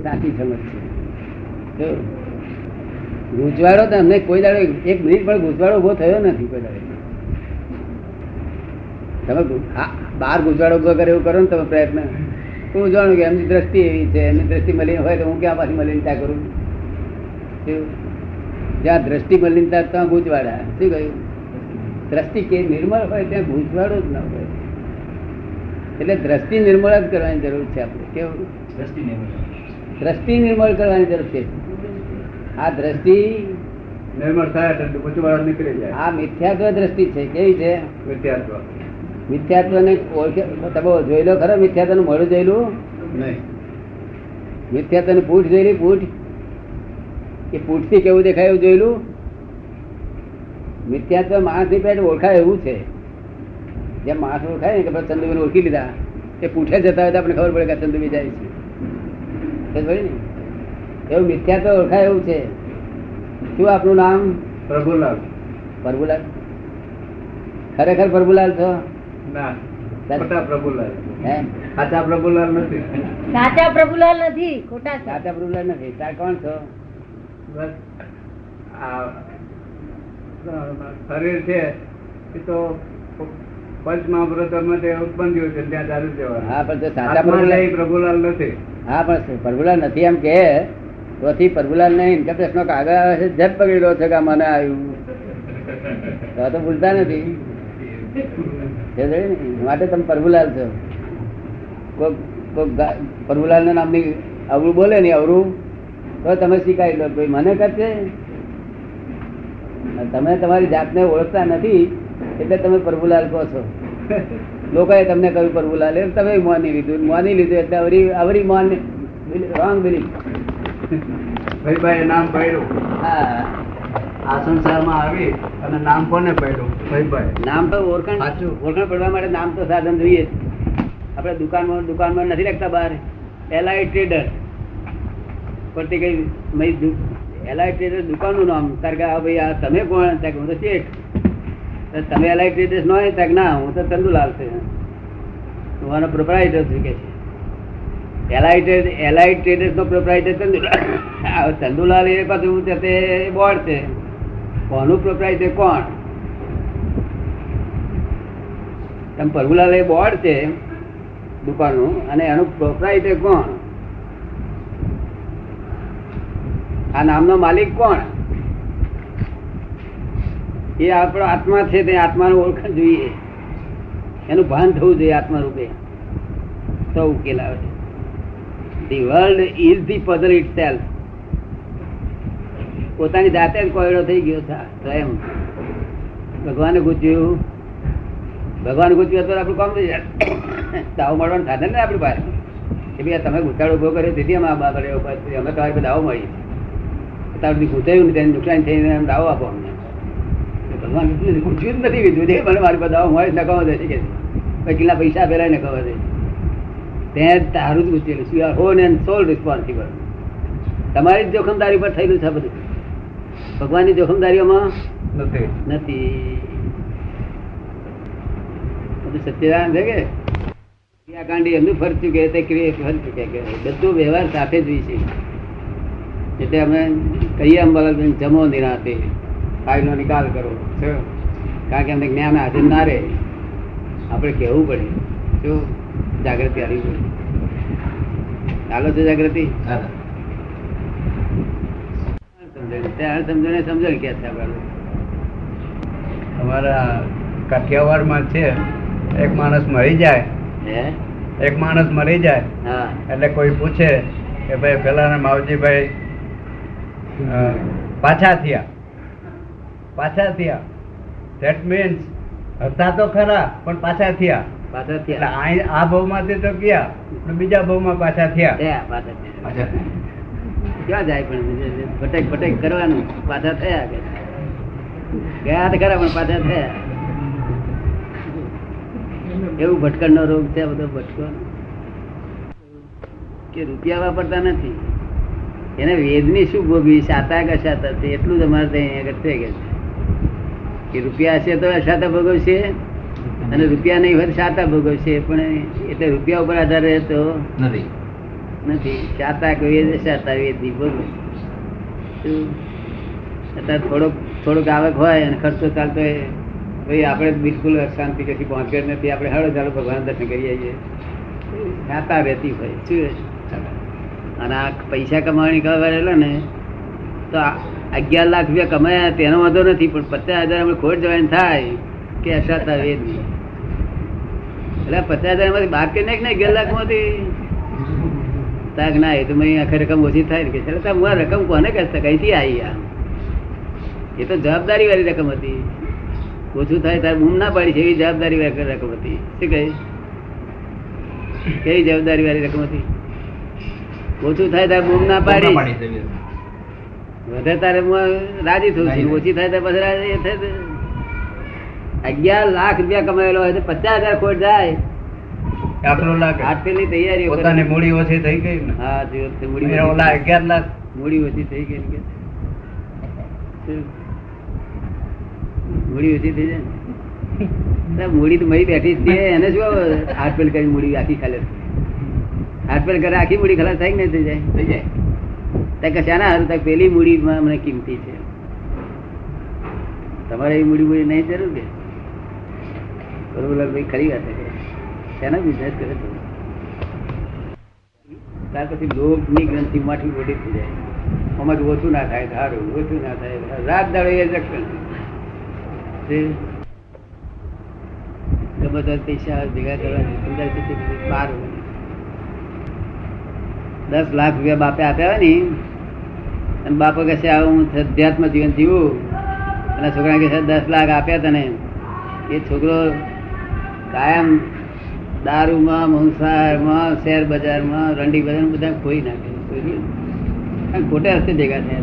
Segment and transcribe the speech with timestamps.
[0.00, 0.56] સાચી સમજ
[1.78, 1.94] છે.
[3.36, 6.80] ગુજવાડો તો અમને કોઈ દાડો એક મિનિટ પણ ગુજવાડો ઊભો થયો નથી કોઈ દાડો.
[9.26, 9.58] તમે
[10.18, 11.98] બાર ગુજવાડો ઊભો કરે એવું કરો ને તમે પ્રયત્ન.
[12.74, 14.18] હું જાણું કે એમની દ્રષ્ટિ એવી છે.
[14.18, 16.40] એમની દ્રષ્ટિ મલિન હોય તો હું ક્યાં પાછી મલિનતા કરું?
[18.82, 20.56] જ્યાં દ્રષ્ટિ મલિનતા ત્યાં ગુજવાડા.
[20.56, 21.14] શું કહ્યું?
[22.10, 24.46] દ્રષ્ટિ કે નિર્મળ હોય ત્યાં ગુજવાડો જ ન હોય.
[26.00, 28.04] એટલે દ્રષ્ટિ નિર્મળ જ કરવાની જરૂર છે આપણે.
[28.14, 28.46] કેવું?
[28.76, 29.41] દ્રષ્ટિ નિર્મળ.
[30.04, 31.42] કરવાની જરૂર છે.
[32.58, 33.46] આ દ્રષ્ટિ
[34.18, 35.90] નિર્મળ થાય એટલે ગૂંચવાડો નીકળી જાય.
[35.90, 37.76] આ મિથ્યાત્વ દ્રષ્ટિ છે કેવી છે?
[38.08, 38.52] મિથ્યાત્વ.
[39.30, 40.40] મિથ્યાત્વ ને ઓળખે
[40.74, 42.72] તમે જોઈ લો ખરો મિથ્યાત્વનું મળું જોયેલું
[43.18, 43.36] નહીં.
[44.72, 45.98] મિથ્યાત્વની પૂઠ જોયેલી પૂઠ.
[47.54, 49.00] એ પૂઠથી કેવું દેખાય એવું જોયેલું
[50.90, 52.80] મિથ્યાત્વ માણસની પેટ ઓળખાય એવું છે.
[54.04, 55.88] જેમ માણસ ઓળખાય ને કે ચંદુભાઈ ઓળખી લીધા
[56.42, 58.51] એ પૂઠે જતા હોય તો આપણે ખબર પડે કે ચંદુભાઈ જાય છે.
[59.74, 62.38] સમજ મિથ્યા તો ઓળખાય એવું છે.
[63.56, 64.32] શું આપનું નામ?
[64.68, 65.16] પ્રભુલાલ.
[65.82, 66.20] પ્રભુલાલ?
[67.76, 68.70] ખરેખર પ્રભુલાલ છો?
[69.34, 69.54] ના
[70.46, 70.90] પ્રભુલાલ.
[71.76, 72.80] સાચા પ્રભુલાલ નથી.
[73.32, 75.92] સાચા પ્રભુલાલ નથી ખોટા સાચા પ્રભુલાલ નથી.
[75.98, 76.54] તાર કોણ છો?
[77.54, 77.72] બસ
[78.82, 79.06] આ
[81.08, 81.60] શરીર છે
[82.34, 82.80] એ તો
[83.84, 88.52] પંચ મહાપ્રતમાં તે ઉત્પન્ન થયું છે ત્યાં ચાલુ જવાનું હા પણ સાચા પ્રભુલાલ પ્રભુલાલ નથી.
[88.86, 90.36] હા પણ પ્રભુલાલ નથી એમ કે
[91.20, 94.80] તોથી પ્રભુલાલ ને ઇન્કમ નો કાગળ આવે છે જટ પકડેલો છે કે મને આવ્યું?
[96.34, 97.26] તો તો ભૂલતા નથી.
[98.96, 99.50] એ જોયું ને?
[99.64, 100.66] માટે તમે પ્રભુલાલ છો.
[101.98, 102.16] કોઈક
[102.54, 102.70] કોઈક
[103.26, 104.06] પ્રભુલાલ ના નામની
[104.48, 105.48] અવરું બોલે ને અવરું
[106.22, 107.88] તો તમે સ્વીકારી લો ભાઈ મને કરશે
[110.12, 111.82] તમે તમારી જાતને ઓળખતા નથી.
[112.40, 113.60] એટલે તમે પ્રભુલાલ કહો છો.
[114.74, 118.66] લોકોએ તમને કહ્યું પ્રભુલાલ એમ તમે માની લીધું માની લીધું એટલે અવરી અવરી માન.
[119.58, 120.08] રોંગ બિલીફ
[122.06, 122.64] નામ પાડ્યું.
[123.02, 123.42] હા.
[124.26, 125.30] આ સંસારમાં આવી
[125.66, 126.70] અને નામ કોને પાડ્યું?
[126.90, 128.20] ભાઈ ભાઈ નામ તો ઓળખાણ.
[128.62, 130.24] ઓળખાણ પડવા માટે નામ તો સાધન જોઈએ.
[131.16, 132.92] આપણે દુકાનમાં દુકાનમાં નથી રાખતા બહાર.
[133.52, 134.24] એલઆઈ ટ્રેડર
[135.74, 136.14] પરથી કઈ
[137.48, 138.64] એલઆઈ ટ્રેડર દુકાનનું નામ.
[138.82, 140.16] કારણ કે આ ભાઈ આ તમે કોણ?
[140.22, 140.86] ત્યાં હું તો શેઠ.
[141.92, 147.08] તમે એલઆઈ નો હોય ના, હું તો ચંદુલાલ છે હું આનો પ્રોપરાઇટર છું કે છે?
[148.34, 152.94] એલાઇટેડ ટ્રેડ ટ્રેડર્સ નો પ્રોપરાઇટર ચંદુલાલ ચંદુલાલ એ પાછું છે તે
[153.30, 153.78] બોર્ડ છે.
[154.68, 155.82] કોનું પ્રોપરાઇટર કોણ?
[159.18, 160.36] તમે પ્રભુલાલ એ બોર્ડ છે
[161.44, 163.44] દુકાનનું, અને એનું પ્રોપરાઇટર કોણ?
[166.94, 168.00] આ નામનો માલિક કોણ?
[170.82, 173.10] એ આપણો આત્મા છે તે આત્માનું ઓળખણ જોઈએ.
[174.30, 175.66] એનું ભાન થવું જોઈએ આત્મા રૂપે
[176.94, 177.68] તો ઉકેલ આવે
[178.88, 180.84] the world is the puzzle itself
[182.96, 184.58] પોતાની જાતે જ કોયડો થઈ ગયો છે.
[184.82, 185.08] સ્વયં
[186.44, 187.38] ભગવાને ગુજ્યું
[188.64, 190.04] ભગવાન ગુજ્યું તો આપણું કામ થઈ જાય.
[190.98, 192.22] દાવો મળવાનું સાધન ને આપણી પાસે.
[192.96, 194.98] કે ભાઈ તમે ગુચાડો ઊભો કર્યો, તેથી અમે આ કર્યો
[195.40, 196.28] અમે તમારી દાવો મળી
[197.42, 199.71] સુધી ગુચાયું ને તેને નુકસાન થઈને દાવો આપો અમને.
[200.92, 203.96] ભગવાન જ નથી કીધું જે મને મારી બધા હું નકામો દે કે
[204.74, 205.92] કેટલા પૈસા પહેલા નકામો દે
[207.14, 209.84] તે તારું જ પૂછેલું you are whole and sole responsible
[210.94, 212.50] તમારી જ જોખમદારી પર થયેલું છે બધું.
[213.60, 214.70] ભગવાનની જોખમદારીઓમાં
[215.18, 215.48] નથી.
[215.68, 216.38] નથી.
[219.24, 220.00] સત્યનારાયણ છે કે?
[220.00, 224.96] ક્રિયાકાંડી એમનું ફરતું ચૂકે તે ક્રિયા ફરતું કે કે બધું વ્યવહાર સાથે જ હોય છે.
[226.44, 226.90] એટલે અમે
[227.38, 228.96] કહીએ અંબાલાલ જમો નિરાતે.
[229.66, 230.52] ફાઇલનો નિકાલ કરો
[231.70, 232.98] કારણ કે અમને જ્ઞાન હાજર ના રહે
[234.12, 234.86] આપણે કહેવું પડે.
[235.42, 235.58] શું
[236.24, 237.00] જાગૃતિ આવી પડે
[238.70, 239.44] ચાલો છે જાગૃતિ.
[242.98, 244.28] ત્યાં સમજણ સમજણ કે છે
[246.42, 246.84] અમારા
[247.50, 248.44] કાઠિયાવાડમાં છે
[249.24, 250.24] એક માણસ મરી જાય.
[250.66, 250.82] હે?
[251.46, 252.42] એક માણસ મરી જાય.
[252.66, 252.86] હા.
[253.12, 253.90] એટલે કોઈ પૂછે
[254.48, 255.88] કે ભાઈ પેલા માવજીભાઈ
[258.00, 258.64] પાછા થયા.
[259.96, 260.62] પાછા થયા.
[261.40, 262.00] ધેટ મીન્સ
[262.62, 264.44] હતા તો ખરા પણ પાછા થયા.
[264.72, 265.30] પાછા થયા.
[265.40, 266.86] આ આ ભાવમાંથી તો ગયા
[267.24, 268.56] પણ બીજા ભાવમાં પાછા થયા.
[268.90, 270.00] પાછા થયા.
[270.86, 271.42] ક્યાં જાય પણ
[272.00, 273.86] ભટક ભટક કરવાનું પાછા થયા
[275.44, 276.70] ગયા તો ખરા પણ પાછા થયા.
[279.62, 281.24] એવું ભટકણનો રોગ છે બધો ભટકો?
[283.54, 284.76] કે રૂપિયા વાપરતા નથી?
[285.78, 287.00] એને વેદની શું ભોગવી?
[287.10, 289.48] સાતા કે અશાતા એટલું જ અમારે ત્યાં આગળ છે કે
[290.92, 292.56] કે રૂપિયા હશે તો અશાતા ભોગવશે
[293.52, 295.40] અને રૂપિયા નહીં હોય તો સાતા ભોગવશે પણ
[295.90, 297.84] એટલે રૂપિયા ઉપર આધાર રહેતો નથી.
[298.68, 299.08] નથી.
[299.18, 301.06] શાતા કહીએ શાતા વેદી ભોગવે.
[303.60, 304.12] અત્યારે થોડોક
[304.44, 306.20] થોડોક આવક હોય અને ખર્ચો ચાલતો હોય
[306.88, 309.10] ભાઈ આપણે બિલકુલ શાંતિ કશી પહોંચ્યો નથી.
[309.10, 310.72] આપણે હળો ચાલો ભગવાન દર્શન કરી આવીએ
[311.88, 312.68] શાતા રહેતી હોય.
[312.68, 313.32] શું?
[314.38, 316.40] અને આ પૈસા કમાવાની કહેવાય ને
[317.32, 317.38] તો
[317.98, 321.70] અગિયાર લાખ રૂપિયા કમાયા તેનો વાંધો નથી પણ પચાસ હજાર અમે ખોટ જવાની થાય
[322.24, 323.00] કે અશાતા નહીં.
[324.84, 327.26] એટલે પચાસ હજારમાંથી બાર કે નહીં અગિયાર લાખમાંથી
[328.76, 331.14] તાક ના એ તો મેં આખી રકમ ઓછી થાય ને કે ચાલો તાર હું આ
[331.14, 332.74] રકમ કોને કહેતા કઈથી આવી આ.
[334.18, 335.60] એ તો જવાબદારી વાળી રકમ હતી.
[336.56, 339.18] ઓછું થાય તાર બૂમ ના પાડી છે એવી જવાબદારી વાળી રકમ હતી.
[339.40, 339.62] શું કહે?
[341.64, 342.84] કેવી જવાબદારી વાળી રકમ હતી?
[344.24, 345.56] ઓછું થાય તાર બૂમ ના પાડી.
[347.42, 347.94] વધે તારે હું
[348.48, 349.06] રાજી થયું છું.
[349.18, 350.50] ઓછી થાય ત્યારે પછી રાજી
[352.10, 354.74] અગિયાર લાખ રૂપિયા કમાયેલો હોય તો પચાસ હજાર ખોટ જાય.
[355.90, 358.72] આટલું લાગે આટલી તૈયારી પોતાની મૂડી ઓછી થઈ ગઈ ને.
[358.82, 359.00] હા
[359.54, 360.66] મૂડી ઓલા અગિયાર લાખ.
[360.98, 361.98] મૂડી ઓછી થઈ ગઈ કે.
[365.92, 369.16] મૂડી ઓછી થઈ જાય મૂડી તો મરી બેઠી છે.
[369.36, 369.70] એને શું
[370.20, 371.38] હાથ પેલ કરી મૂડી આખી ખાલે
[372.70, 374.42] હાથ પેલ કરે આખી મૂડી ખલાસ થાય ને થઈ જાય?
[374.56, 374.84] થઈ જાય.
[375.90, 378.14] શાના હારું તક પેલી મૂડી મને કિંમતી છે.
[380.30, 381.62] તમારે એ મૂડી મૂડી નહીં જરૂર કે?
[383.34, 384.48] બરોબર ભાઈ, ખરી વાત છે.
[385.40, 386.10] બિઝનેસ કરે છે.
[388.52, 391.40] ત્યાર પછી લોભની ગ્રંથિ માઠી મોટી થઈ જાય.
[391.40, 394.62] આમાં ઓછું ના થાય સારું ઓછું ના થાય રાત દાડો એ રક્ષણ
[396.08, 396.28] તે
[399.06, 401.60] પૈસા ભેગા કરવા બધી હોય.
[403.90, 405.71] દસ લાખ રૂપિયા બાપે આપ્યા હોય ને
[406.66, 408.88] અને બાપો કહે છે, આવું હું અધ્યાત્મ જીવન જીવું.
[409.76, 411.44] અને છોકરા કહે છે, દસ લાખ આપ્યા તને.
[412.30, 412.90] એ છોકરો
[413.92, 414.38] કાયમ
[415.24, 419.30] દારૂમાં મંસારમાં શેર બજારમાં રંડી બજાર બધા ખોઈ નાખે.
[420.90, 421.80] ખોટે હસ્તે ભેગા થયા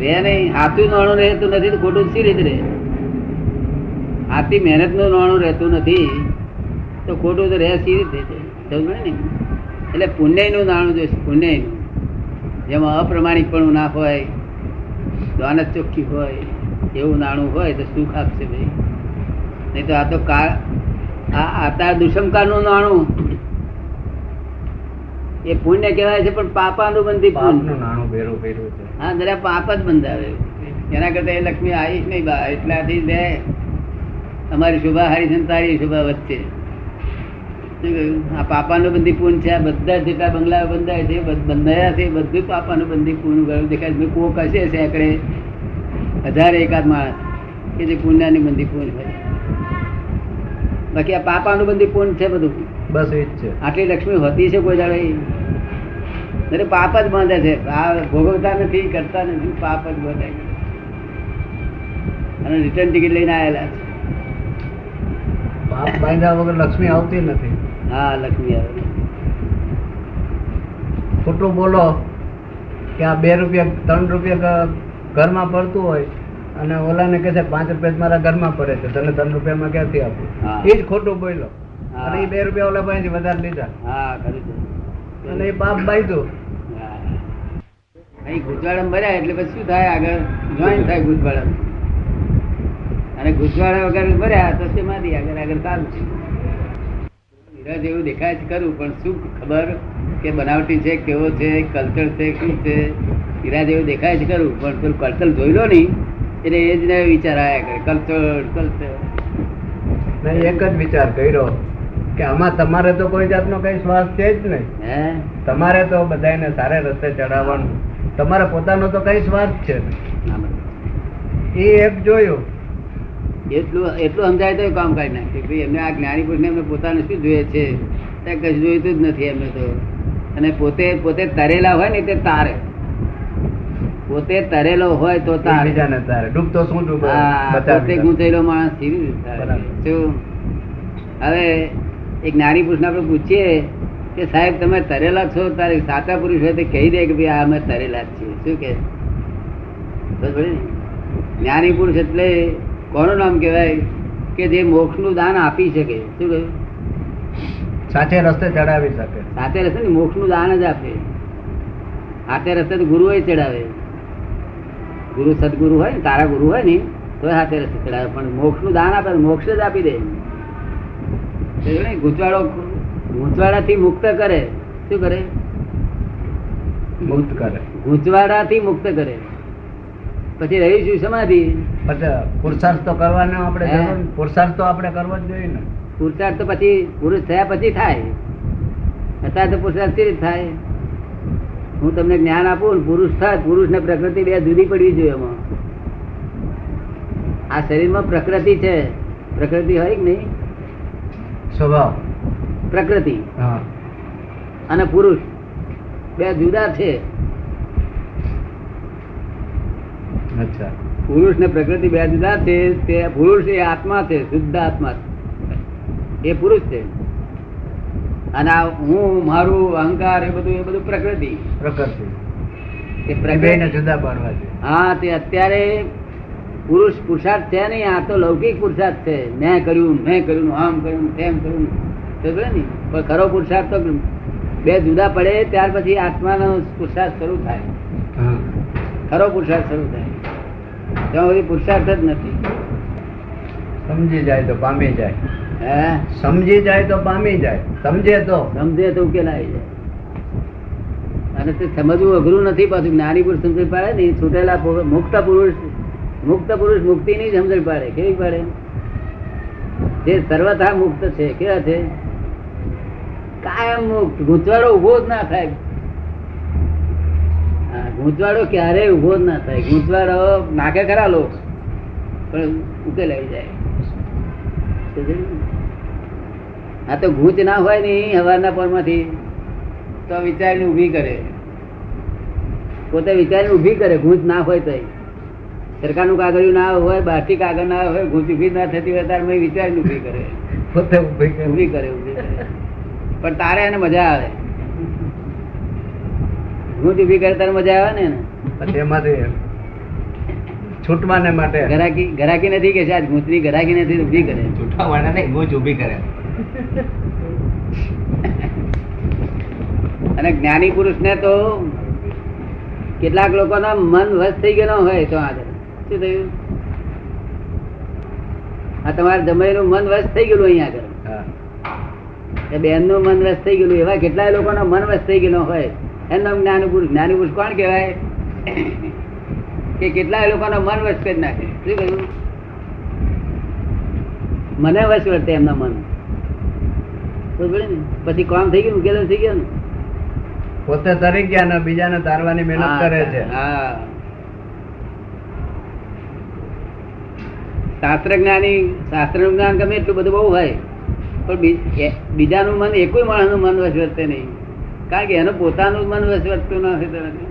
[0.00, 0.52] રે નહીં.
[0.52, 2.56] હાથું નાણું રહેતું નથી તો ખોટું સી રીતે રહે?
[4.30, 6.08] આતી મહેનતનું નાણું રહેતું નથી
[7.06, 8.40] તો ખોટું તો રહે સી રીતે?
[8.70, 8.90] સમજ
[9.94, 11.81] એટલે પુણ્યનું નાણું જોઈશે પુણ્યનું
[12.72, 14.20] જેમાં અપ્રમાણિકપણું ના હોય
[15.38, 16.44] દ્વાનત ચોખ્ખી હોય
[17.00, 18.70] એવું નાણું હોય તો સુખ આપશે ભાઈ.
[19.74, 20.46] નહીં તો આ તો કા
[21.40, 23.04] આ આતા દુષ્મકારનું નાણું.
[25.46, 28.88] એ પુણ્ય કહેવાય છે પણ પાપાનું બંધી પાપનું નાણું ભેરું ભેરું છે.
[29.02, 30.30] હા જરા પાપ જ બંધાવે.
[30.96, 33.20] એના કરતા એ લક્ષ્મી આવીશ નહીં બા એટલાથી દે
[34.56, 36.38] અમારી શુભા હારી છે તારી શોભા વચ્ચે.
[37.82, 38.38] શું કહ્યું?
[38.38, 42.48] આ પાપાનું બંધી પૂર્ણ છે આ બધા જેટલા બંગલા બંધાય છે બધ- બંધાયા છે બધું
[42.48, 43.68] પાપાનું બંધી પૂર્ણ ગયું.
[43.68, 44.06] દેખાય છે.
[44.06, 45.18] કોક હશે સેંકડે
[46.26, 47.12] હજાર એકાદ માણસ.
[47.78, 49.04] કે જે પુણ્યાની બંધી પૂર્ણ હોય
[50.94, 52.50] બાકી આ પાપાનું બંધી પૂર્ણ છે બધું?
[52.92, 53.62] બસ એ જ છે.
[53.62, 54.94] આટલી લક્ષ્મી હોતી છે કોઈ દાડે?
[54.94, 57.68] એટલે પાપ જ બાંધે છે.
[57.68, 60.30] આ ભોગવતા નથી કરતા નથી પાપ જ બાંધાય
[62.46, 63.92] અને રિટર્ન ટિકિટ લઈને આવેલા છે.
[65.70, 67.56] બાપ બાંધ્યા વગર લક્ષ્મી આવતી નથી.
[67.92, 68.82] હા લક્ષ્મી આવે.
[71.24, 71.84] ખોટું બોલો
[72.96, 74.66] કે આ બે રૂપિયા ત્રણ રૂપિયા
[75.16, 76.06] ઘરમાં પડતું હોય
[76.62, 80.26] અને ઓલાને કહે છે પાંચ રૂપિયા મારા ઘરમાં પડે છે તને ત્રણ રૂપિયામાં ક્યાંથી આપું?
[80.68, 81.48] એ જ ખોટું બોલો
[82.04, 83.70] અને એ બે રૂપિયા ઓલા પાસે વધારે લીધા.
[83.88, 84.12] હા
[85.32, 86.28] અને એ બાપ બાંધ્યું.
[88.26, 90.20] અહીં ગુજવાડા મર્યા એટલે પછી શું થાય આગળ?
[90.58, 91.46] જોઈન થાય ગુજવાડા
[93.20, 95.38] અને ગુજવાડા વગર મર્યા તો શેમાંથી આગળ?
[95.44, 96.00] આગળ ચાલુ છે.
[97.62, 99.66] હીરા જેવું દેખાય છે ખરું પણ શું ખબર
[100.22, 102.76] કે બનાવટી છે કેવો છે કલ્ચર છે શું છે?
[103.42, 105.88] હીરા જેવું દેખાય છે ખરું પણ પેલું કલ્ચર જોઈ લો નહીં.
[106.44, 108.94] એટલે એ જ વિચાર આવ્યા કરે કલ્ચર કલ્ચર.
[110.46, 111.46] એક જ વિચાર કર્યો
[112.16, 114.66] કે આમાં તમારે તો કોઈ જાતનો કઈ શ્વાસ છે જ નહીં.
[114.86, 115.02] હે?
[115.46, 119.76] તમારે તો બધાને સારે રસ્તે ચડાવવાનું તમારે પોતાનો તો કઈ સ્વાર્થ છે
[121.60, 122.51] એ એક જોયું
[123.54, 125.40] એટલું એટલું સમજાય તો કામ કાઢી નાખે.
[125.40, 127.64] ભાઈ એમને આ જ્ઞાની પુરુષને એમને પોતાને શું જોઈએ છે?
[128.24, 129.80] ત્યાં કશું જોઈતું જ નથી એમને તો.
[130.36, 132.54] અને પોતે પોતે તરેલા હોય ને તે તારે.
[134.08, 135.70] પોતે તરેલો હોય તો તારે.
[136.34, 137.08] ડૂબતો શું ડૂબે?
[137.08, 140.14] હા, પોતે બચાવી માણસ કેવી રીતે શું?
[141.22, 141.68] હવે
[142.24, 143.60] એક નાની પુરુષને આપણે પૂછીએ
[144.16, 145.48] કે સાહેબ તમે તરેલા છો?
[145.48, 148.34] તારે સાચા પુરુષ હોય તો કહી દે કે ભાઈ આ અમે તરેલા જ છીએ.
[148.44, 148.72] શું કે?
[151.40, 152.28] જ્ઞાની પુરુષ એટલે
[152.92, 153.80] કોનું નામ કહેવાય?
[154.36, 155.98] કે જે મોક્ષનું દાન આપી શકે.
[155.98, 156.48] શું કહ્યું?
[157.90, 159.20] સાચે રસ્તે ચડાવી શકે.
[159.20, 160.94] સાચે રસ્તે ને મોક્ષનું દાન જ આપે.
[162.26, 163.60] સાચે રસ્તે તો ગુરુ ચડાવે.
[165.16, 166.80] ગુરુ સદગુરુ હોય ને તારા ગુરુ હોય ને
[167.20, 168.06] તો સાથે રસ્તે ચડાવે.
[168.14, 169.98] પણ મોક્ષનું દાન આપે મોક્ષ જ આપી દે?
[171.94, 172.48] ગૂંચવાડો
[173.12, 174.48] ગૂંચવાડાથી મુક્ત કરે.
[174.88, 175.22] શું કરે?
[177.02, 177.60] મુક્ત કરે.
[177.84, 179.18] ગૂંચવાડાથી મુક્ત કરે.
[180.42, 181.54] પછી રહી શું સમાધિ
[182.42, 183.70] પુરુષાર્થ તો કરવાનો આપણે.
[184.16, 185.58] પુરુષાર્થ તો આપણે કરવો જ જોઈએ ને.
[185.98, 188.00] પુરુષાર્થ તો પછી પુરુષ થયા પછી થાય.
[189.24, 190.44] અત્યારે તો પુરુષાર્થ કેવી થાય?
[191.82, 195.52] હું તમને જ્ઞાન આપું ને પુરુષ થાય પુરુષ ને પ્રકૃતિ બે જુદી પડવી જોઈએ એમાં.
[197.56, 198.86] આ શરીરમાં પ્રકૃતિ છે.
[199.38, 200.26] પ્રકૃતિ હોય કે નહીં?
[201.58, 201.94] સ્વભાવ.
[202.70, 203.16] પ્રકૃતિ.
[203.38, 203.60] હા.
[204.70, 205.18] અને પુરુષ.
[206.18, 207.11] બે જુદા છે.
[210.42, 210.66] અચ્છા.
[211.06, 214.94] પુરુષ ને પ્રકૃતિ બે જુદા છે તે પુરુષ એ આત્મા છે શુદ્ધ આત્મા
[216.24, 216.80] એ પુરુષ છે.
[218.32, 221.36] અને આ હું મારું અહંકાર એ બધું એ બધું પ્રકૃતિ.
[221.60, 223.12] પ્રકૃતિ.
[223.12, 223.14] એ
[223.48, 224.62] એ જુદા પાડવા છે.
[224.62, 225.84] હા તે અત્યારે
[226.68, 229.38] પુરુષ પુરુષાર્થ છે નહીં આ તો લૌકિક પુરુષાર્થ છે.
[229.38, 231.92] મેં કર્યું મેં કર્યું આમ કર્યું તેમ કર્યું.
[232.22, 233.78] તો ને પણ ખરો પુરુષાર્થ તો
[234.64, 237.58] બે જુદા પડે ત્યાર પછી આત્માનો પુરુષાર્થ શરૂ થાય.
[239.10, 240.01] ખરો પુરુષાર્થ શરૂ થાય.
[241.12, 242.44] ત્યાં સુધી પુરુષાર્થ જ નથી.
[243.88, 245.12] સમજી જાય તો પામી જાય.
[245.62, 245.98] હે?
[246.20, 247.58] સમજી જાય તો પામી જાય.
[247.82, 248.56] સમજે તો.
[248.58, 249.60] સમજે તો ઉકેલ આવી જાય.
[251.42, 252.90] અને તે સમજવું અઘરું નથી પાછું.
[252.90, 255.52] જ્ઞાની પુરુષ સમજણ પાડે ને છૂટેલા મુક્ત પુરુષ
[256.26, 257.90] મુક્ત પુરુષ મુક્તિ ની સમજણ પાડે.
[257.90, 258.40] કેવી પાડે?
[260.04, 261.82] જે સર્વથા મુક્ત છે કેવા છે?
[263.42, 264.22] કાયમ મુક્ત.
[264.22, 265.48] ગૂંચવાડો ઊભો જ ના થાય.
[268.02, 269.60] ગૂંચવાડો ક્યારેય ઊભો જ ના થાય.
[269.60, 270.18] ગૂંચવાડો
[270.54, 271.30] નાખે ખરા લોક
[272.30, 272.48] પણ
[272.88, 273.42] ઉકેલ આવી જાય.
[276.90, 279.04] આ તો ગૂંચ ના હોય ને હવારના પરમાંથી.
[280.08, 281.16] તો વિચારીને ઊભી કરે.
[282.90, 284.70] પોતે વિચારીને ઊભી કરે ગૂંચ ના હોય તો
[285.82, 289.80] સરકારનું કાગળિયું ના હોય બહારથી કાગળ ના હોય ગૂંચ ઊભી ના થતી હોય તારે વિચારીને
[289.80, 290.24] ઊભી કરે.
[290.74, 291.46] પોતે ઊભી કરી.
[291.46, 292.46] ઊભી કરે ઊભી કરે.
[293.22, 294.41] પણ તારે એને મજા આવે.
[296.82, 299.16] ગૂંચ ઊભી કરે તારે મજા આવે ને એમાંથી
[300.88, 301.58] છૂટવાને માટે.
[301.72, 304.42] ઘરાકી ઘરાકી નથી કે આજ ગૂંચની ઘરાકી નથી ઊભી કરે.
[304.58, 305.96] છૂટા વાળા નહીં ગોચ ઊભી કરે.
[310.18, 311.34] અને જ્ઞાની પુરુષ ને તો
[313.00, 315.48] કેટલાક લોકોના મન વશ થઈ ગયેલો હોય તો આગળ
[315.88, 316.28] શું થયું?
[318.86, 320.84] આ તમારા જમાઈનું મન વશ થઈ ગયેલું અહીંયા આગળ.
[321.08, 322.58] હા.
[322.58, 325.70] બેનનું મન વશ થઈ ગયેલું એવા કેટલાય લોકોના મન વશ થઈ ગયેલો હોય.
[326.12, 327.94] એનું નામ જ્ઞાની પુરુષ જ્ઞાની પુરુષ કોણ કહેવાય?
[329.78, 332.04] કે કેટલાય લોકોનો મન વશ કરી નાખે શું કહ્યું?
[334.62, 335.74] મને વશ વર્તે એમના મન.
[338.04, 339.44] પછી કામ થઈ ગયું ઉકેલો થઈ ગયો ને.
[340.66, 343.72] પોતે તરી ગયા ને બીજાને તારવાની મહેનત કરે છે હા.
[347.80, 348.58] શાસ્ત્ર જ્ઞાની
[348.90, 350.54] શાસ્ત્રનું જ્ઞાન ગમે એટલું બધું બહુ હોય
[351.26, 351.38] પણ
[352.16, 354.28] બીજાનું મન એકોય માણસનું મન વશ વર્તે નહીં.
[354.92, 357.26] કારણ કે એનું પોતાનું મન વસવતું નથી.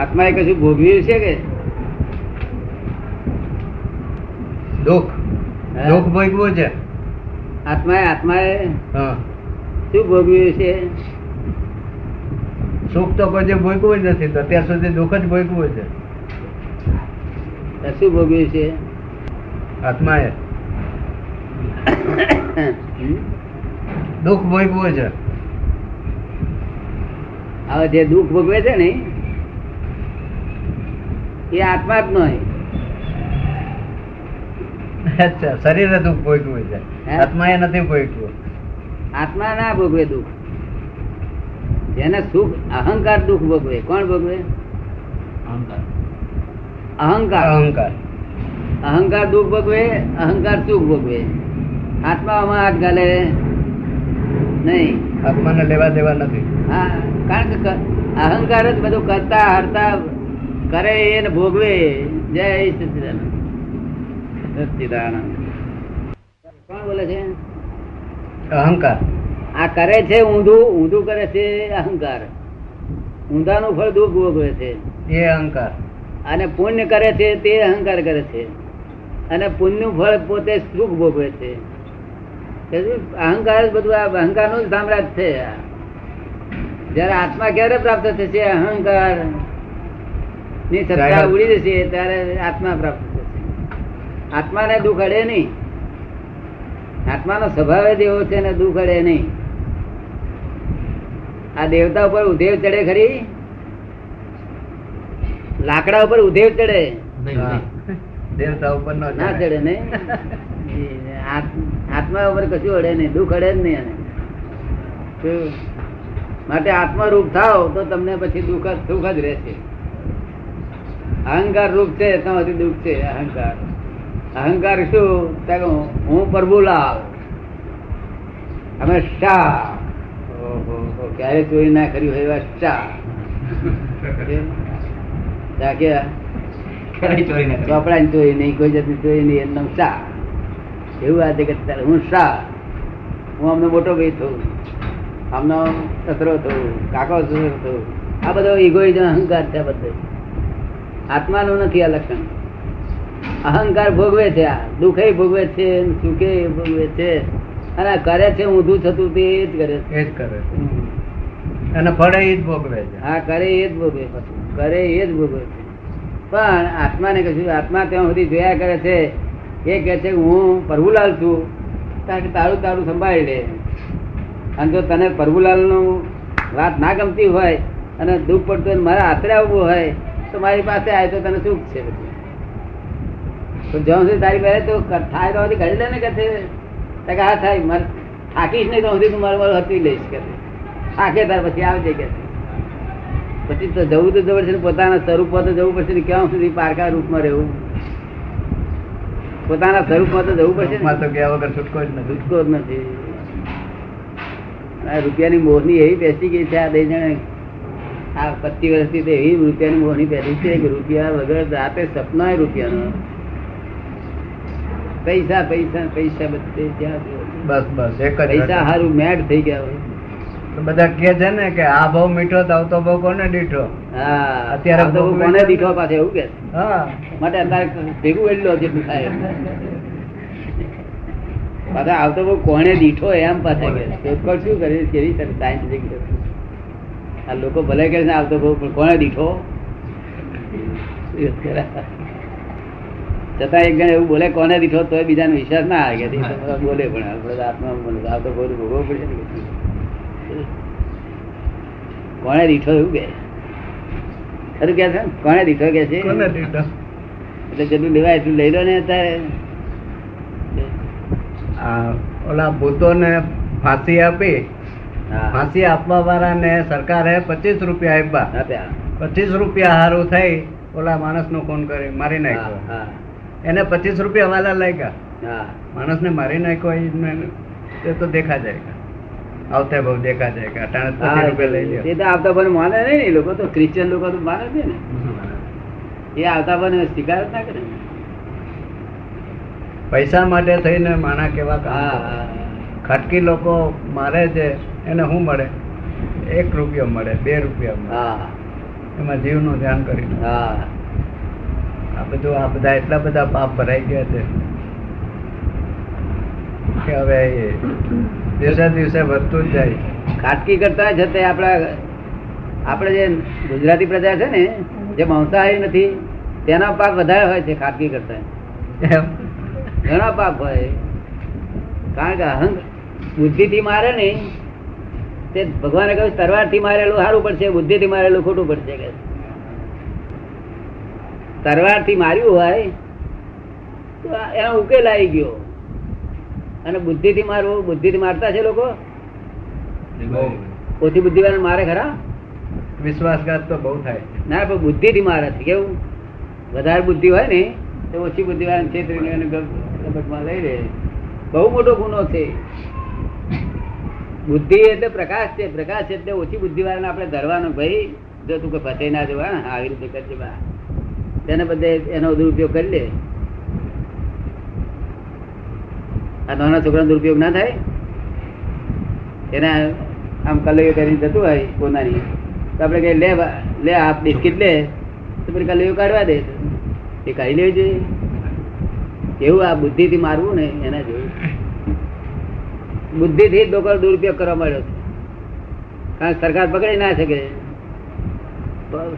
[0.00, 1.36] આત્માએ કશું ભોગવ્યું છે કે?
[4.84, 5.04] દુઃખ
[5.88, 6.70] દુઃખ ભોગવું છે.
[7.66, 9.16] આત્માએ આત્માએ હા.
[9.92, 10.86] શું ભોગવ્યું છે?
[12.94, 15.82] સુખ તો કોઈ જે ભોગવું જ નથી તો અત્યાર સુધી દુઃખ જ ભોગવું છે.
[18.00, 18.72] શું ભોગવ્યું છે?
[19.84, 20.32] આત્માએ?
[24.24, 25.30] દુઃખ ભોગવું છે.
[27.68, 29.04] હવે જે દુઃખ ભોગવે છે ને
[31.52, 32.40] એ આત્મા જ નહીં
[35.16, 37.10] અચ્છા શરીરે દુઃખ ભોગવે છે.
[37.10, 38.28] આત્મા એ નથી ભોગવું
[39.14, 40.24] આત્મા ના ભોગવે દુઃખ.
[41.96, 43.80] જેને સુખ અહંકાર દુઃખ ભોગવે.
[43.80, 44.34] કોણ ભોગવે?
[44.34, 45.78] અહંકાર.
[46.98, 47.42] અહંકાર.
[47.42, 47.90] અહંકાર.
[48.84, 51.24] અહંકાર દુઃખ ભોગવે અહંકાર સુખ ભોગવે.
[52.04, 53.26] આત્મામાં હાથ ગાલે.
[54.64, 54.98] નહીં.
[55.28, 56.66] આત્માને લેવા દેવા નથી.
[56.72, 56.88] હા
[57.28, 57.68] કારણ કે
[58.20, 59.96] અહંકાર જ બધું કરતા હરતા
[60.70, 62.02] કરે એને ભોગવે.
[62.02, 63.30] જય સચિદાનંદ.
[64.58, 65.34] સચિદાનંદ.
[66.66, 67.20] કોણ બોલે છે?
[68.50, 68.96] અહંકાર.
[69.60, 72.20] આ કરે છે ઊંધું ઊંધું કરે છે અહંકાર.
[73.32, 75.08] ઊંધાનું ફળ દુઃખ ભોગવે છે.
[75.10, 75.70] એ અહંકાર.
[76.32, 78.44] અને પુણ્ય કરે છે તે અહંકાર કરે છે.
[79.28, 81.69] અને પુણ્યનું ફળ પોતે સુખ ભોગવે છે?
[82.76, 85.44] અહંકાર જ બધું આ અહંકારનું જ સામ્રાજ્ય છે.
[86.94, 88.42] જયારે આત્મા ક્યારે પ્રાપ્ત થશે?
[88.42, 94.36] અહંકારની સત્તા ઉડી જશે ત્યારે આત્મા પ્રાપ્ત થશે.
[94.36, 95.48] આત્માને દુઃખ અડે નહીં.
[97.14, 99.26] આત્માનો સ્વભાવ જ એવો છે ને દુઃખ અડે નહીં.
[101.60, 103.26] આ દેવતા ઉપર ઉધેવ ચડે ખરી?
[105.64, 106.96] લાકડા ઉપર ઉધેવ ચડે.
[108.36, 109.58] દેવતા ઉપર ના ચડે.
[109.58, 109.82] નહીં.
[111.96, 113.94] આત્મા ઉપર કશું અડે નહીં દુઃખ અડે જ નહીં એને.
[116.48, 119.54] માટે આત્મરૂપ થાવ તો તમને પછી દુઃખ સુખ જ રહેશે.
[121.30, 123.54] અહંકાર રૂપ છે તમારી દુઃખ છે અહંકાર.
[124.40, 125.34] અહંકાર શું?
[126.08, 126.98] હું પ્રભુલાલ
[128.82, 129.76] અમે શાહ.
[131.16, 132.82] ક્યારે ચોરી ના કર્યું હોય એવા શાહ.
[137.68, 140.09] ચોપડા ચોરી નહીં કોઈ જતી ચોરી નહીં એમનું શાહ.
[141.02, 141.54] એવું આ જગત
[141.86, 142.38] હું શાહ.
[143.40, 144.42] હું અમને મોટો ભાઈ થયું
[145.34, 145.66] આમનો
[146.06, 147.84] સસરો થયું કાકો સસરો થયું
[148.28, 149.92] આ બધો ઇગોઇઝમ અહંકાર છે બધો.
[151.10, 152.14] આત્માનું નથી આ લક્ષણ.
[153.44, 154.56] અહંકાર ભોગવે છે આ.
[154.80, 157.18] દુઃખે ભોગવે છે સુખે ભોગવે છે.
[157.76, 159.94] અને કરે છે ઊંધું થતું તે જ કરે છે.
[159.94, 160.56] એ જ કરે છે.
[161.74, 163.02] અને ફળે એ જ ભોગવે છે.
[163.02, 165.60] હા કરે એ જ ભોગવે પછી કરે એ જ ભોગવે છે.
[166.30, 169.29] પણ આત્માને કશું આત્મા ત્યાં સુધી જોયા કરે છે
[169.66, 171.60] એ કહે છે, હું પ્રભુલાલ છું.
[172.06, 173.44] કારણ કે તારું તારું સંભાળી લે.
[174.58, 176.04] અને જો તને પ્રભુલાલનું
[176.56, 177.56] વાત ના ગમતી હોય
[178.00, 179.94] અને દુઃખ પડતું મારા આશરે આવવું હોય,
[180.32, 182.10] તો મારી પાસે આવે તો તને સુખ છે
[183.72, 186.60] તો જ્યાં સુધી તારી પાસે તો ક- થાય તો ઘડી લે ને કે છે?
[187.06, 187.82] કે, હા, થાય, મારે
[188.34, 190.18] થાકીશ નહીં તો સુધી તું મારું મારું હતી લઈશ કે
[190.96, 192.04] થાકે તાર પછી આવજે કે
[193.48, 196.88] પછી તો જવું તો જવું છે પોતાના સ્વરૂપમાં તો જવું પડશે ને, ક્યાં સુધી પારકા
[196.88, 197.48] રૂપમાં રહેવું?
[199.50, 202.18] પોતાના સ્વરૂપમાં તો જવું પડશે માં તો ગયા વગર છૂટકો જ નથી.
[202.22, 202.84] છૂટકો જ નથી.
[205.04, 207.16] રૂપિયાની મોહની એવી બેસી ગઈ છે આ બે જણે.
[208.18, 212.82] આ પચીસ વર્ષથી તો એવી રૂપિયાની મોહની બેસી છે કે રૂપિયા વગર રાતે સપના રૂપિયાનો.
[215.04, 217.00] પૈસા પૈસા પૈસા બધે ત્યાં
[217.46, 219.89] બસ બસ એક પૈસા સારું હારું મેડ થઈ ગયા હોય.
[220.64, 223.62] બધા કે છે ને કે આ ભાવ મીઠો તો આવતો ભાવ કોને દીઠો?
[223.96, 226.24] હા અત્યારે તો કોને દીઠો પાસે એવું કે?
[226.54, 226.80] હા.
[227.20, 227.68] માટે અત્યારે
[228.02, 229.10] ભેગું એટલો જેટલું થાય.
[231.74, 235.82] પાછા આવતો બહુ કોને દીઠો એમ પાછા કે શોધખોળ શું કરી કેવી સર સાયન્ટિફિક
[237.28, 239.28] આ લોકો ભલે કહે છે આવતો બહુ પણ કોને દીઠો?
[243.38, 244.82] છતાં એક જણ એવું બોલે કોને દીઠો?
[244.82, 246.18] તો બીજાને વિશ્વાસ ના આવે કે
[246.62, 247.72] બોલે પણ આપણે આત્મા
[248.12, 249.16] આવતો બહુ ભોગવો પડે ને.
[249.16, 249.59] કે.
[252.22, 253.06] કોણે દીઠો એવું કે
[254.60, 255.02] ખરું કે છે?
[255.22, 255.98] કોણે દીઠો કે છે?
[257.52, 259.20] એટલે જેટલું લેવાય એટલું લઈ લો ને અત્યારે.
[262.30, 263.22] ઓલા ભૂતોને
[263.62, 264.38] ફાંસી આપી
[265.32, 268.26] ફાંસી આપવા વાળાને સરકારે પચીસ રૂપિયા આપ્યા.
[268.98, 270.42] પચીસ રૂપિયા હારું થઈ
[270.74, 272.58] ઓલા માણસ નો ફોન કરી મારી નાખ્યો.
[273.44, 274.92] એને પચીસ રૂપિયા વાલા લાગ્યા.
[275.26, 275.44] હા.
[275.74, 276.72] માણસ ને મારી નાખ્યો
[277.86, 278.54] એ તો દેખા જાય.
[279.50, 282.76] આવતે ભાવ દેખા જાય કે અટાણે પચીસ હા, રૂપિયા લઈ તે તો આવતા ભાવ માને
[282.80, 284.76] નહીં ને લોકો તો ક્રિશ્ચિયન લોકો તો માને છે ને.
[286.16, 287.60] એ આવતા ભાવ સ્વીકાર ના કરે.
[289.90, 291.60] પૈસા માટે થઈને માણા કેવા.
[292.86, 293.54] ખાટકી લોકો
[293.94, 294.46] મારે છે
[294.86, 295.46] એને શું મળે?
[296.32, 297.94] એક રૂપિયો મળે બે રૂપિયા મળે.
[297.94, 298.26] હા,
[299.00, 300.54] એમાં જીવનું ધ્યાન કરીને હા.
[301.96, 304.20] આ બધું આ બધા એટલા બધા પાપ ભરાઈ ગયા છે
[306.84, 307.20] કે હવે
[308.40, 309.76] દિવસે દિવસે વધતું જ જાય.
[310.22, 311.54] ખાટકી કરતા જતે આપણા
[312.66, 313.04] આપણે જે
[313.50, 314.42] ગુજરાતી પ્રજા છે ને
[314.96, 315.88] જે માંસાહારી નથી
[316.46, 318.22] તેના પાપ વધારે હોય છે ખાટકી કરતા.
[319.84, 320.68] ઘણા પાપ હોય.
[321.94, 322.56] કારણ કે અહંગ
[323.18, 324.08] બુદ્ધિ થી મારે ને
[325.34, 328.74] તે ભગવાને કહ્યું તરવારથી મારેલું સારું પડશે બુદ્ધિ થી મારેલું ખોટું પડશે.
[328.76, 328.88] કે
[331.44, 332.64] તરવારથી માર્યું હોય
[334.02, 335.32] તો એનો ઉકેલ આવી ગયો.
[336.64, 338.66] અને બુદ્ધિ થી મારવું બુદ્ધિ થી મારતા છે લોકો?
[340.80, 341.90] ઓછી બુદ્ધિ વાળા મારે ખરા?
[342.82, 344.02] વિશ્વાસઘાત તો બહુ થાય.
[344.28, 345.44] ના પણ બુદ્ધિ થી મારે છે.
[345.44, 345.76] કેવું?
[346.52, 347.42] વધારે બુદ્ધિ હોય ને
[347.92, 349.16] તો ઓછી બુદ્ધિ વાળા છેતરીને
[350.26, 350.54] લઈ લે.
[351.32, 352.24] બહુ મોટો ગુનો છે.
[354.26, 355.48] બુદ્ધિ એટલે પ્રકાશ છે.
[355.48, 357.52] પ્રકાશ એટલે ઓછી બુદ્ધિ વાળાને આપણે ધરવાનું.
[357.52, 357.82] ભાઈ
[358.28, 360.34] જો તું કોઈ ફસાઈ ના જવા આવી રીતે કરજે બા.
[361.26, 362.82] તેને બધે એનો દુરુપયોગ કરી લે.
[366.30, 367.54] આ નાના છોકરાનો દુરુપયોગ ના થાય?
[369.32, 369.48] એને
[370.26, 372.02] આમ કલૈયો કરીને જતું હોય પોતાની
[372.58, 373.10] તો આપણે કઈ લે
[373.64, 374.68] લે આ બિસ્કિટ લે.
[375.26, 376.24] તો પછી કલૈયો કાઢવા દે.
[377.06, 377.80] એ કાઢી લેવી જોઈએ.
[379.20, 381.10] એવું આ બુદ્ધિ થી મારવું ને એના જોયું.
[382.98, 384.72] બુદ્ધિ થી જ લોકો દુરુપયોગ કરવા માંડ્યો છે.
[385.98, 387.20] કારણ સરકાર પકડી ના શકે.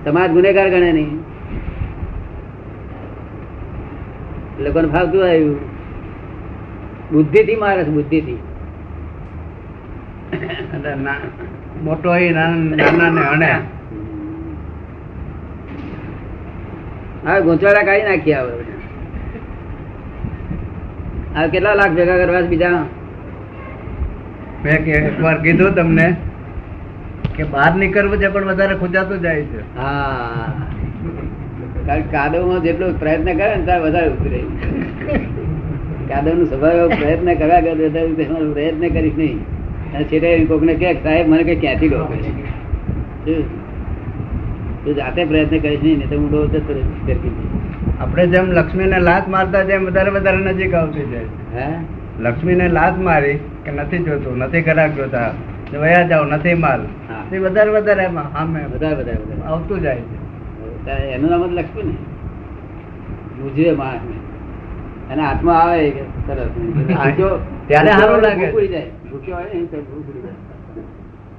[0.04, 1.24] સમાજ ગુનેગાર ગણે નહીં.
[4.58, 5.71] લોકોને ફાવતું આવ્યું
[7.12, 8.40] બુદ્ધિ થી મારે છે બુદ્ધિ થી
[11.84, 13.50] મોટો એ નાના ને હણે.
[17.24, 18.52] હા ગોંચવાડા કાઢી નાખી આવે
[21.34, 22.76] આ કેટલા લાખ ભેગા કરવા બીજા?
[24.62, 26.06] મેં એક એકવાર કીધું તમને
[27.34, 29.60] કે બહાર નીકળવું છે પણ વધારે ખૂંચાતું જાય છે.
[29.76, 30.48] હા.
[31.86, 34.40] કારણ કાદવમાં જેટલો પ્રયત્ન કરે ને ત્યારે વધારે ઉતરે.
[36.12, 38.24] કાદવનો સ્વભાવ પ્રયત્ન કર્યા કરે વધારે ઉતરે.
[38.24, 39.38] એમાં પ્રયત્ન કરીશ નહીં.
[39.94, 42.04] અને છેલ્લે કોકને કે સાહેબ મને કઈ ક્યાંથી ડો
[44.84, 46.74] તું જાતે પ્રયત્ન કરીશ નહીં તો હું ડો જતો
[48.00, 51.66] આપણે જેમ લક્ષ્મીને લાત મારતા જેમ વધારે વધારે નજીક આવતી જાય હે?
[52.20, 55.30] લક્ષ્મીને લાત મારી કે નથી જોતું નથી ગ્રાહક જોતા
[55.80, 56.80] વયા જાઓ નથી માલ.
[57.30, 60.92] તે વધારે વધારે એમાં સામે વધારે વધારે આવતું જાય છે.
[61.14, 61.94] એનું નામ જ લક્ષ્મી ને?
[63.42, 64.11] બુજવે માણસને
[65.12, 65.90] એના હાથમાં આવે
[66.26, 66.50] સરસ.
[67.68, 68.68] ત્યારે સારું લાગે.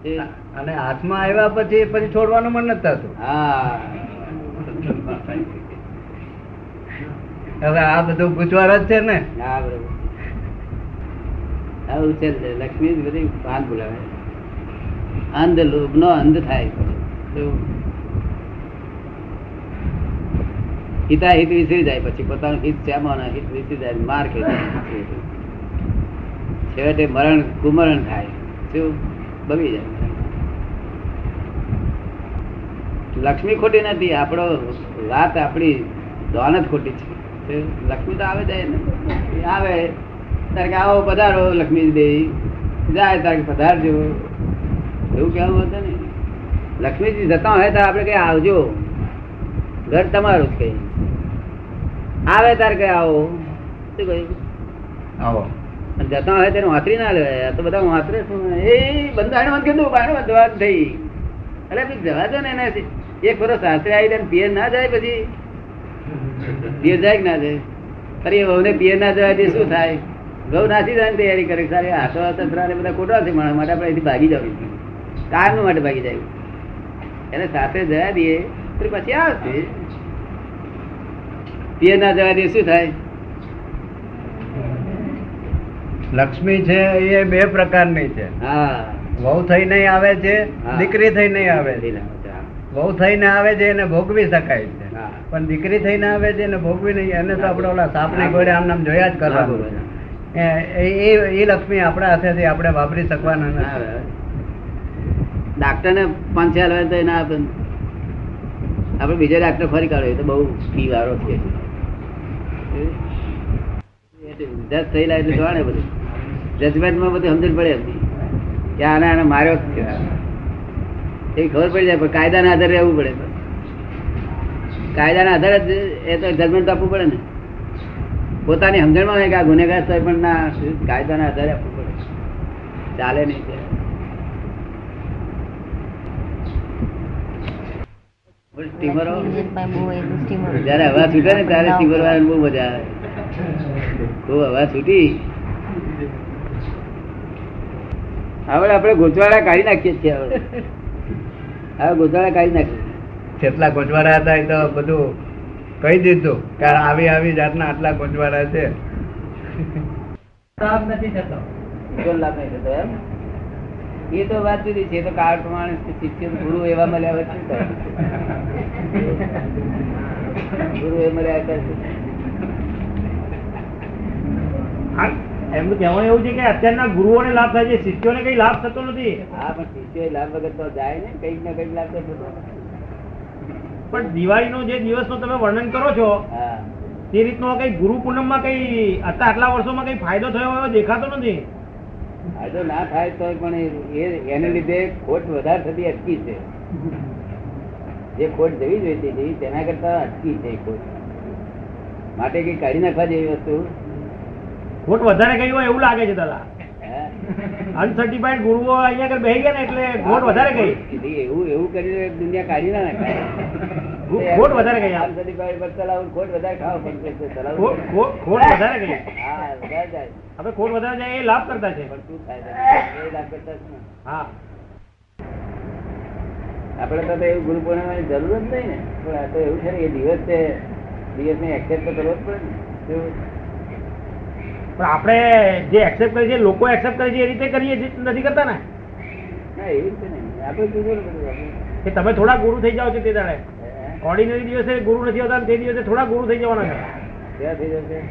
[0.07, 0.27] જાય.
[0.59, 3.15] અને હાથમાં આવ્યા પછી પછી છોડવાનું મન નથી થતું.
[3.19, 3.79] હા.
[7.61, 9.25] હવે આ બધું ગુજવાર જ છે ને.
[9.41, 9.93] હા બરોબર.
[11.93, 13.97] આવું છે લક્ષ્મી બધી ભાન બોલાવે.
[15.43, 17.73] અંધ લોભ નો અંધ થાય શું?
[21.13, 24.43] હિતા હિત વિસરી જાય પછી પોતાનું હિત શ્યામાના હિત વિસરી જાય માર ખાઈ
[26.77, 28.25] છેવટે મરણ, કુમરણ થાય.
[28.71, 28.93] શું?
[29.47, 29.81] બગી જાય
[33.17, 34.43] લક્ષ્મી ખોટી નથી, આપણો
[35.09, 35.73] વાત આપણી
[36.33, 37.89] દોનત ખોટી છે.
[37.89, 39.43] લક્ષ્મી તો આવે જાય ને.
[39.43, 39.87] આવે.
[40.55, 42.29] તારે કે આવો પધારો લક્ષ્મી દેવી
[42.93, 43.89] જાય તારે કે પધારજો.
[45.17, 48.75] એવું કહેવું હતું ને લક્ષ્મીજી જતા હોય તો આપણે કઈ આવજો.
[49.91, 50.71] ઘર તમારું જ કઈ.
[52.27, 53.39] આવે ત્યારે કે આવો?
[53.97, 54.27] શું કહ્યું?
[55.23, 55.49] આવો.
[56.09, 57.51] જતા હોય તેને વાંતરી ના લેવાય.
[57.51, 58.55] તો બધા વાંતરે શું?
[58.55, 60.83] એ બંધારણ વાત કીધું બાણ બંધવા થઈ?
[61.71, 62.83] એટલે પછી જવા દો ને એને
[63.23, 65.27] એક વર્ષ સાસરે આવી જાય પિયર ના જાય પછી?
[66.81, 67.57] પિયર જાય કે ના જાય?
[68.23, 69.97] ફરી વહુને પિયર ના જવા દે શું થાય?
[70.51, 71.67] ઘઉં નાસી જવાની તૈયારી કરે.
[71.67, 74.55] સારી આશો તંત્રા ને બધા ખોટા છે માણસ માટે આપણે અહીંથી ભાગી જવું
[75.31, 76.15] કારનું માટે ભાગી જાય?
[77.33, 78.43] એને સાથે જવા દઈએ.
[78.91, 79.63] પછી આવશે.
[81.83, 82.87] પિયર ના જવા દે શું થાય?
[86.13, 88.45] લક્ષ્મી છે એ બે પ્રકારની છે.
[88.45, 88.85] હા.
[89.21, 90.45] વહુ નહીં આવે છે
[90.77, 91.91] દીકરી થઈ નહીં આવે છે.
[92.73, 94.91] વહુ થઈને આવે છે એને ભોગવી શકાય છે.
[95.29, 98.67] પણ દીકરી થઈને આવે છે એને ભોગવી નહીં એને તો આપણે ઓલા સાપને ગોળે આમ
[98.67, 99.59] નામ જોયા જ કરવાનું
[100.39, 104.11] એ- એ લક્ષ્મી આપણા હાથેથી આપણે વાપરી શકવાના નથી.
[105.59, 107.37] ડાક્ટર ને પાંચ હજાર તો એના આપણે
[109.01, 111.62] આપડે બીજા ડાક્ટર ફરી કાઢો તો બહુ ફી વાળો છે.
[116.59, 117.73] જજ સમજણ પડે
[121.41, 123.13] એ ખબર પડી જાય, પણ કાયદાના આધારે રહેવું પડે.
[124.95, 125.69] કાયદાના આધારે જ
[126.07, 127.17] એ તો જજમેન્ટ આપવું પડે ને.
[128.45, 130.51] પોતાની સમજણમાં હોય કે આ ગુનેગાર થાય પણ ના
[130.87, 132.97] કાયદાના આધારે આપવું પડે.
[132.97, 133.53] ચાલે નહીં તે.
[133.53, 133.69] બોલ,
[138.29, 138.42] સ્ટીમરો
[140.65, 142.83] જયારે હવા છૂટે ને ત્યારે સ્ટીમર વાળાને બહુ મજા આવે.
[144.25, 145.07] ખૂબ હવા છૂટી.
[148.49, 150.37] હવે આપણે ગોચવાડા કાઢી નાખીએ છીએ હવે.
[151.79, 152.81] હવે ગોચવાડા કાઢી નાખીએ
[153.41, 155.07] જેટલા ગોચવાડા હતા એ તો બધું
[155.81, 158.63] કહી દીધું કે આવી આવી જાતના આટલા ગોચવાડા છે.
[162.03, 162.89] કોઈ લાભ નહીં થતો એમ?
[164.13, 167.39] એ તો વાત જુદી છે તો કાળ પ્રમાણે શિષ્ય ગુરુ એવા મળ્યા હોય શું?
[170.75, 171.55] ગુરુ એ મળ્યા કરે
[175.53, 179.13] એમનું કહેવાનું એવું છે કે અત્યારના ગુરુઓને લાભ થાય છે શિષ્યોને કઈ લાભ થતો નથી.
[179.33, 182.27] હા પણ શિષ્ય લાભ વગર તો જાય ને કંઈક ને કંઈક લાભ તો થતો
[183.91, 186.07] પણ દિવાળીનો જે દિવસનો તમે વર્ણન કરો છો
[187.11, 188.61] તે રીતનો કઈ ગુરુ પૂનમમાં કઈ
[189.01, 191.37] અત્યાર આટલા વર્ષોમાં કઈ ફાયદો થયો એવો દેખાતો નથી?
[192.43, 193.55] ફાયદો ના થાય તો પણ
[193.95, 196.35] એ એને લીધે ખોટ વધારે થતી અટકી છે.
[198.17, 200.81] જે ખોટ જવી જોઈતી હતી તેના કરતા અટકી છે ખોટ.
[202.17, 203.55] માટે કઈ કાઢી નાખવા જેવી વસ્તુ?
[204.87, 206.41] ખોટ વધારે ગઈ હોય એવું લાગે છે દાદા?
[207.83, 212.49] અનસર્ટિફાઈડ ગુરુઓ અહીંયા આગળ બેસી ગયા ને એટલે ખોટ વધારે ગઈ એવું એવું કરીને દુનિયા
[212.51, 213.23] કાઢી ના નાખાય.
[214.13, 214.93] ખોટ વધારે ગઈ
[216.13, 217.11] ખોટ વધારે ખાવા પડશે
[218.23, 220.09] ખોટ વધારે ગઈ હા વધારે જાય.
[220.37, 221.83] હવે ખોટ વધારે જાય એ લાભ કરતા છે.
[221.85, 222.41] પણ શું થાય
[222.99, 224.25] એ લાભ કરતા છે હા.
[226.79, 228.77] આપણે તો એવું ગુરુ પૂર્ણિમાની જરૂર જ નહીં ને.
[228.97, 230.39] પણ આ તો એવું છે ને એ દિવસ છે
[231.17, 232.51] દિવસને એક્સેપ્ટ તો કરવો જ પડે ને.
[234.77, 235.17] પણ આપણે
[235.71, 238.55] જે એક્સેપ્ટ કરીએ છીએ લોકો એક્સેપ્ટ કરે છે એ રીતે કરીએ નથી કરતા ને.
[239.57, 240.25] ના એવી રીતે નહીં.
[240.41, 241.51] આપણે ને બધું?
[241.83, 243.35] કે તમે થોડા ગુરુ થઈ જાઓ છો તે દાડે?
[244.05, 246.73] ઓર્ડિનરી દિવસે ગુરુ નથી હોતા તે દિવસે થોડા ગુરુ થઈ જવાના છે.
[247.37, 248.01] ક્યાં થઈ જશે.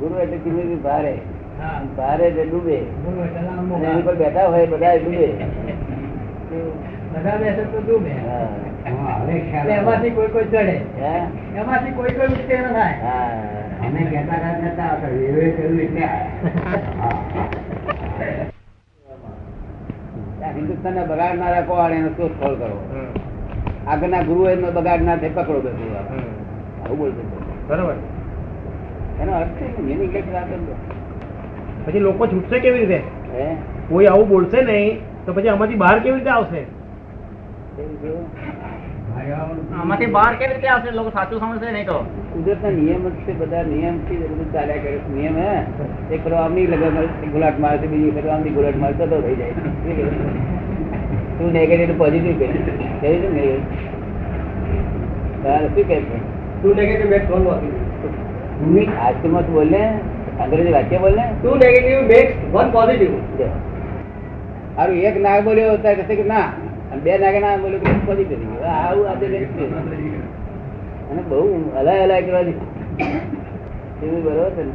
[0.00, 1.18] ગુરુ એટલે કિલોમીટર ભારે.
[1.96, 2.76] ભારે એટલે ડૂબે.
[3.86, 5.26] એની પર બેઠા હોય બધા ડૂબે.
[9.70, 10.80] એમાંથી કોઈ કોઈ ચડે.
[11.00, 11.20] હે?
[11.56, 12.94] એમાંથી કોઈ કોઈ ઉત્તીર્ણ થાય.
[13.02, 13.42] હા.
[13.86, 16.26] અમે કહેતા કહેતા હતા, વિવેક એવું એટલે આ.
[20.56, 21.90] હિન્દુસ્તાનને બગાડનારા કોણ?
[21.90, 23.15] એનો શોધખોળ કરો.
[23.86, 27.22] આગળના ગુરુ એનો બગાડનાર થાય પકડો બધું આવું બોલતો
[27.68, 27.96] બરોબર.
[29.22, 30.48] એનો અર્થ એની કંઈક વાત
[31.86, 33.00] પછી લોકો છૂટશે કેવી રીતે?
[33.88, 36.62] કોઈ આવું બોલશે નહીં તો પછી આમાંથી બહાર કેવી રીતે આવશે?
[39.76, 40.90] આમાંથી બહાર કેવી રીતે આવશે?
[40.98, 41.98] લોકો સાચું સમજશે નહીં તો.
[42.32, 45.52] કુદરતના નિયમ જ છે બધા નિયમથી જ બધું ચાલ્યા કરે નિયમ હે?
[46.14, 46.96] એક ફેરો આમની લગન
[47.36, 49.54] ગુલાટ મારે છે બીજી ફેરો આમની ગુલાટ મારે તો થઈ જાય.
[51.38, 52.46] તું નેગેટિવ પોઝિટિવ કહે
[53.00, 53.44] કહ્યું છે ને
[55.46, 56.18] તારે શું કહે છે?
[56.62, 57.42] તું નેગેટિવ મેક્સ વન
[59.06, 59.82] આજકાલમાં તું બોલ ને
[60.44, 63.48] અંગ્રેજી વાક્ય બોલ ને તું નેગેટિવ મેક્સ વન પોઝિટિવ જો.
[65.08, 66.46] એક નાગ બોલ્યો ત્યારે કહેશે કે ના.
[66.92, 68.40] અને બે નાગે ના બોલ્યો કે પોઝિટિવ
[68.72, 69.26] આવું આજે
[71.10, 71.38] અને બહુ
[71.78, 72.58] અલાય અલાય કરવાની.
[74.02, 74.74] એવું બરોબર છે ને.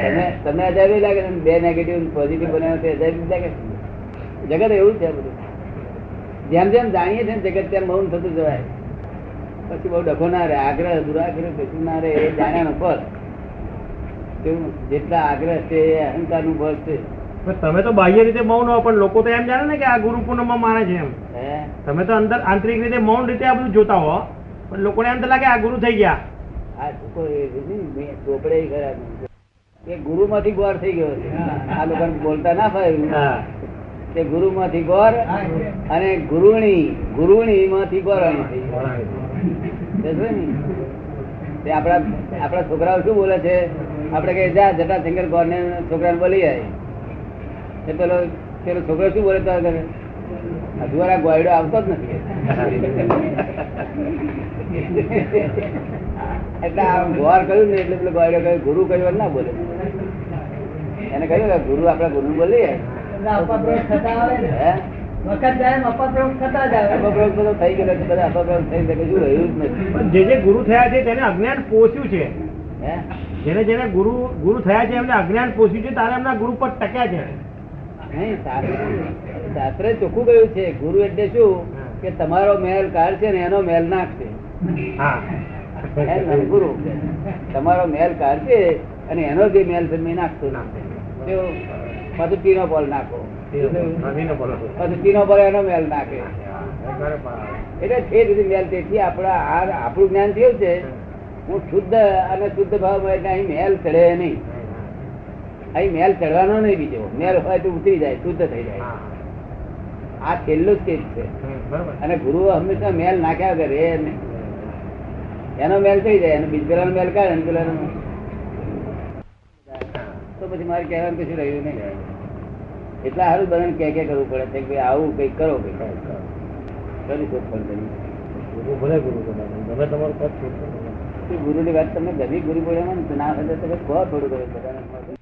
[0.00, 3.50] તમે તમને અજાબી લાગે ને બે નેગેટિવ પોઝિટિવ બનાવે તો અજાબી લાગે?
[4.48, 5.36] જગત એવું છે બધું.
[6.50, 8.62] જેમ જેમ જાણીએ છીએ જગત તેમ મૌન થતું જવાય.
[9.70, 13.00] પછી બહુ ડખો ના રહે આગ્રહ દુરાગ્રહ કશું ના રહે એ જાણ્યાનો ફળ
[14.42, 14.66] કેવું?
[14.90, 16.96] જેટલા આગ્રહ છે એ અહંકારનું ફળ છે.
[17.56, 20.18] તમે તો બાહ્ય રીતે મૌન હો પણ લોકો તો એમ જાણે ને કે આ ગુરુ
[20.22, 21.10] પૂનમમાં માને છે એમ.
[21.84, 24.16] તમે તો અંદર આંતરિક રીતે મૌન રીતે આ બધું જોતા હો
[24.70, 26.18] પણ લોકોને એમ તો લાગે આ ગુરુ થઈ ગયા.
[26.78, 27.20] આ લોકો
[28.26, 28.92] ચોપડે ખરા
[29.84, 31.28] એ ગુરુ માંથી ગોર થઈ ગયો છે.
[31.70, 33.20] આ લોકો બોલતા ના ભાઈ
[34.14, 35.12] તે ગુરુ માંથી ગોર
[35.90, 36.82] અને ગુરુણી
[37.16, 37.64] ગુરુણી.
[37.68, 38.46] માંથી ગોરાણી.
[38.46, 38.64] થઈ
[39.06, 39.27] ને?
[41.62, 42.00] તે આપણા
[42.44, 43.54] આપણા છોકરાઓ શું બોલે છે?
[44.12, 45.58] આપણે કે જા જટા શંકર ગોર ને
[45.90, 48.16] છોકરાને બોલી એ પેલો
[48.64, 49.82] પેલો છોકરો શું બોલે તો કરે
[50.82, 52.20] અધવારા ગોયડો આવતો જ નથી.
[56.66, 59.50] એટલે આ ગોર કહ્યું ને એટલે પેલો ગોયડો કહ્યું ગુરુ કહ્યું ના બોલે.
[61.14, 62.72] એને કહ્યું ગુરુ આપણા ગુરુ બોલીએ
[65.28, 66.92] અપપ્રયોગ થતા આવે ને હે વખત જાય ને અપપ્રયોગ થતા જ આવે.
[66.94, 69.92] અપપ્રયોગ બધો થઈ ગયેલો છે બધા અપપ્રયોગ થઈ ગયેલો શું રહ્યું જ નથી.
[69.92, 72.24] પણ જે જે ગુરુ થયા છે તેને અજ્ઞાન પોષ્યું છે.
[73.44, 74.12] જેને જેને ગુરુ
[74.42, 77.22] ગુરુ થયા છે એમને અજ્ઞાન પોષ્યું છે તારે એમના ગુરુ પર ટક્યા છે.
[79.54, 81.78] શાસ્ત્રે ચોખ્ખું કહ્યું છે ગુરુ એટલે શું?
[82.02, 84.26] કે તમારો મેલ છે ને એનો મેલ નાખશે
[84.98, 85.20] હા.
[86.48, 86.78] ગુરુ
[87.52, 88.12] તમારો મેલ
[88.46, 90.48] છે અને એનો જે મેલ છે એ નાખશે
[91.26, 91.42] કેવો?
[92.18, 93.18] પાછું ટીનો બોલ નાખો.
[93.50, 96.18] ટીનો બોલ એનો મેલ નાખે.
[97.82, 100.72] એટલે છે રીતે મેલ તેથી આપણા આ આપણું જ્ઞાન થયું છે.
[101.48, 101.94] હું શુદ્ધ
[102.32, 104.38] અને શુદ્ધ ભાવ એટલે અહીં મેલ ચડે નહીં.
[105.76, 107.02] અહીં મેલ ચડવાનો નહીં બીજો.
[107.20, 108.82] મેલ હોય તો ઉતરી જાય શુદ્ધ થઈ જાય.
[110.26, 111.24] આ છેલ્લું સ્ટેજ છે.
[112.02, 113.70] અને ગુરુ હંમેશા મેલ નાખ્યા
[114.04, 114.18] નહીં.
[115.64, 116.64] એનો મેલ થઈ જાય અને બીજ
[116.98, 117.72] મેલ કાઢે પેલાનો.
[120.38, 122.07] તો પછી મારે કહેવાનું કશું રહ્યું નહીં.
[123.04, 124.46] એટલા સારું બધાને કે કે કરવું પડે.
[124.46, 127.26] છે કે આવું કઈ કરો કંઈક કરી.
[127.26, 127.88] શોધખોળ કરી.
[128.56, 129.18] ગુરુ ભલે ગુરુ
[129.68, 131.44] તમે તમારું પદ નહીં.
[131.44, 132.82] ગુરુની વાત તમને ગમી ગુરુ બોલે
[133.16, 135.17] ના હોય તો તમે કહો થોડું કરે